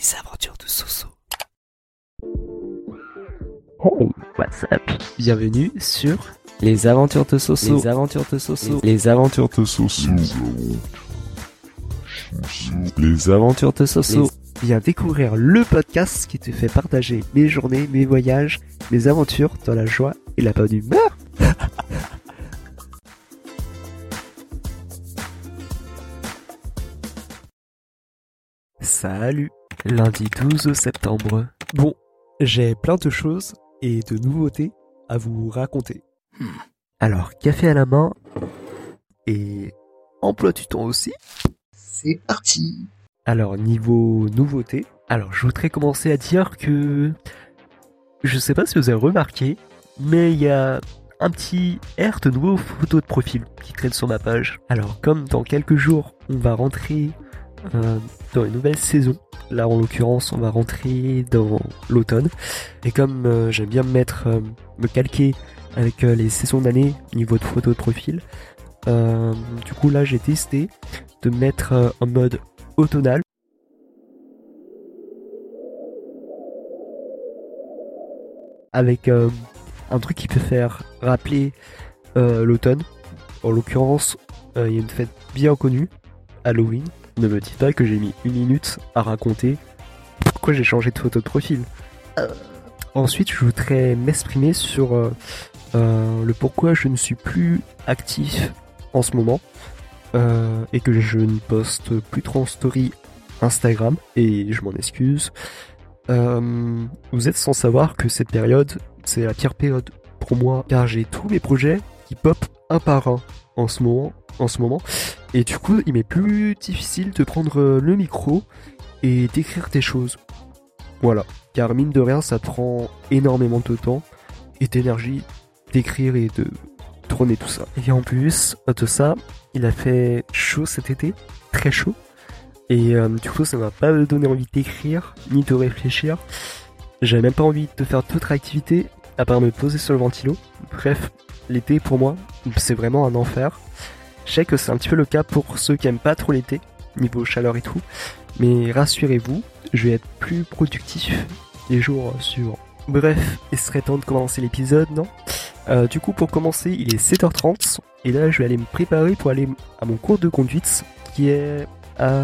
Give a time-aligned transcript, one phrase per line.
[0.00, 1.08] Les aventures de Soso.
[3.84, 4.80] Hey, what's up?
[5.18, 6.16] Bienvenue sur
[6.62, 7.76] Les aventures de Soso.
[7.76, 8.80] Les aventures de Soso.
[8.82, 10.10] Les aventures de Soso.
[12.96, 14.30] Les aventures de Soso.
[14.62, 19.74] Viens découvrir le podcast qui te fait partager mes journées, mes voyages, mes aventures dans
[19.74, 21.18] la joie et la bonne humeur.
[28.80, 29.50] Salut
[29.86, 31.46] Lundi 12 septembre.
[31.72, 31.94] Bon,
[32.38, 34.72] j'ai plein de choses et de nouveautés
[35.08, 36.02] à vous raconter.
[37.00, 38.12] Alors, café à la main
[39.26, 39.72] et
[40.20, 41.14] emploi du temps aussi?
[41.72, 42.86] C'est parti
[43.24, 47.12] Alors, niveau nouveauté, alors je voudrais commencer à dire que
[48.22, 49.56] je sais pas si vous avez remarqué,
[49.98, 50.80] mais il y a
[51.20, 54.60] un petit air de nouveaux photos de profil qui traîne sur ma page.
[54.68, 57.10] Alors, comme dans quelques jours, on va rentrer
[57.74, 57.98] euh,
[58.34, 59.16] dans une nouvelle saison.
[59.50, 62.28] Là, en l'occurrence, on va rentrer dans l'automne.
[62.84, 64.40] Et comme euh, j'aime bien me mettre, euh,
[64.78, 65.34] me calquer
[65.76, 68.20] avec les saisons d'année niveau de photos de profil,
[68.86, 70.68] du coup là, j'ai testé
[71.22, 72.40] de mettre en mode
[72.76, 73.22] automnal.
[78.72, 81.52] Avec un truc qui peut faire rappeler
[82.16, 82.82] l'automne.
[83.44, 84.16] En l'occurrence,
[84.56, 85.88] il y a une fête bien connue,
[86.44, 86.84] Halloween.
[87.18, 89.56] Ne me dites pas que j'ai mis une minute à raconter
[90.24, 91.62] pourquoi j'ai changé de photo de profil.
[92.94, 95.10] Ensuite, je voudrais m'exprimer sur euh,
[95.74, 98.52] euh, le pourquoi je ne suis plus actif
[98.92, 99.40] en ce moment
[100.14, 102.92] euh, et que je ne poste plus trop en story
[103.42, 105.32] Instagram et je m'en excuse.
[106.08, 108.72] Euh, vous êtes sans savoir que cette période,
[109.04, 112.38] c'est la pire période pour moi car j'ai tous mes projets qui pop
[112.70, 113.20] un par un
[113.56, 114.80] en ce moment, en ce moment.
[115.34, 118.42] Et du coup, il m'est plus difficile de prendre euh, le micro
[119.02, 120.16] et d'écrire des choses.
[121.02, 121.24] Voilà.
[121.52, 124.02] Car mine de rien, ça prend énormément de temps
[124.60, 125.22] et d'énergie
[125.72, 126.46] d'écrire et de
[127.08, 127.66] tourner tout ça.
[127.86, 129.14] Et en plus de ça,
[129.54, 131.12] il a fait chaud cet été,
[131.52, 131.94] très chaud.
[132.68, 136.18] Et euh, du coup, ça m'a pas donné envie d'écrire, ni de réfléchir.
[137.02, 138.86] J'avais même pas envie de faire d'autres activités
[139.18, 140.36] à part me poser sur le ventilo.
[140.72, 141.10] Bref,
[141.48, 142.16] l'été pour moi,
[142.56, 143.58] c'est vraiment un enfer.
[144.26, 146.32] Je sais que c'est un petit peu le cas pour ceux qui aiment pas trop
[146.32, 146.60] l'été,
[146.96, 147.80] niveau chaleur et tout.
[148.38, 149.42] Mais rassurez-vous,
[149.72, 151.26] je vais être plus productif
[151.68, 152.58] les jours suivants.
[152.88, 155.06] Bref, il serait temps de commencer l'épisode, non?
[155.68, 159.14] Euh, Du coup, pour commencer, il est 7h30 et là, je vais aller me préparer
[159.14, 159.48] pour aller
[159.80, 160.84] à mon cours de conduite
[161.14, 161.66] qui est
[161.98, 162.22] à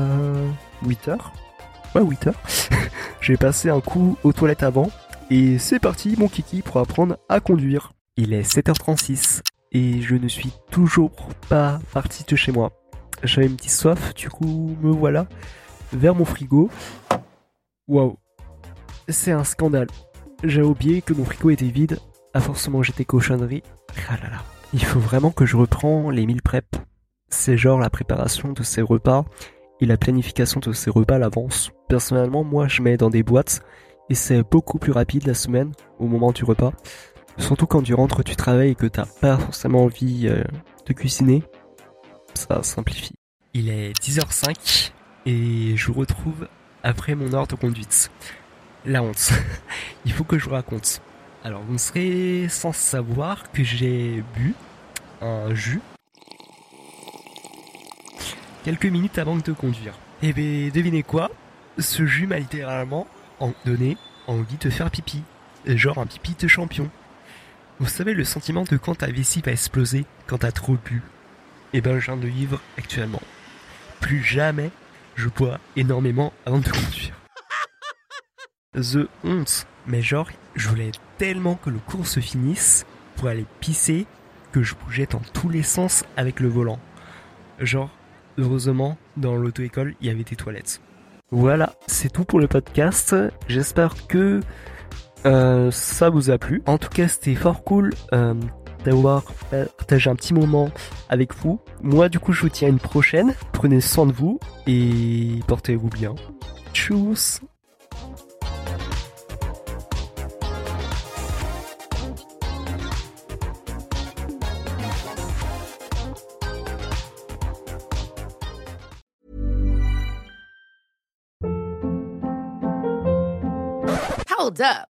[0.84, 1.18] 8h.
[1.94, 2.32] Ouais, 8h.
[3.20, 4.90] je vais passer un coup aux toilettes avant
[5.30, 7.92] et c'est parti, mon kiki, pour apprendre à conduire.
[8.16, 9.40] Il est 7h36
[9.72, 11.12] et je ne suis toujours
[11.48, 12.72] pas parti de chez moi.
[13.22, 15.26] J'avais une petite soif, du coup, me voilà
[15.92, 16.68] vers mon frigo.
[17.88, 18.16] Waouh,
[19.08, 19.88] c'est un scandale.
[20.44, 21.98] J'ai oublié que mon frigo était vide.
[22.34, 23.62] A forcément j'étais cochonnerie.
[24.08, 24.42] Ah là là.
[24.74, 26.76] Il faut vraiment que je reprends les meal prep.
[27.28, 29.24] C'est genre la préparation de ces repas
[29.80, 31.70] et la planification de ces repas à l'avance.
[31.88, 33.60] Personnellement, moi je mets dans des boîtes
[34.10, 36.72] et c'est beaucoup plus rapide la semaine au moment du repas.
[37.38, 40.42] Surtout quand tu rentres du travail et que t'as pas forcément envie euh,
[40.86, 41.42] de cuisiner.
[42.34, 43.14] Ça simplifie.
[43.54, 44.92] Il est 10h05
[45.26, 46.48] et je vous retrouve
[46.82, 48.10] après mon heure de conduite.
[48.84, 49.32] La honte.
[50.04, 51.00] Il faut que je vous raconte.
[51.44, 54.54] Alors, vous serez sans savoir que j'ai bu
[55.20, 55.80] un jus
[58.64, 59.94] quelques minutes avant de conduire.
[60.22, 61.30] Et ben, devinez quoi?
[61.78, 63.06] Ce jus m'a littéralement
[63.40, 63.96] en- donné
[64.26, 65.22] envie de faire pipi.
[65.66, 66.88] Genre un pipi de champion.
[67.78, 71.02] Vous savez le sentiment de quand ta vessie va exploser quand t'as trop bu
[71.74, 73.22] Eh ben, je viens de vivre actuellement.
[74.00, 74.70] Plus jamais
[75.14, 77.14] je bois énormément avant de conduire.
[78.74, 79.66] The honte.
[79.86, 84.06] Mais genre, je voulais tellement que le cours se finisse pour aller pisser
[84.52, 86.78] que je bougeais dans tous les sens avec le volant.
[87.58, 87.90] Genre,
[88.38, 90.80] heureusement, dans l'auto-école, il y avait des toilettes.
[91.30, 93.14] Voilà, c'est tout pour le podcast.
[93.48, 94.40] J'espère que
[95.24, 96.62] euh, ça vous a plu.
[96.66, 98.34] En tout cas, c'était fort cool euh,
[98.84, 100.70] d'avoir partagé un petit moment
[101.08, 101.60] avec vous.
[101.82, 103.34] Moi, du coup, je vous tiens à une prochaine.
[103.52, 106.14] Prenez soin de vous et portez-vous bien.
[106.72, 107.40] Tchuss
[124.38, 124.95] Hold up.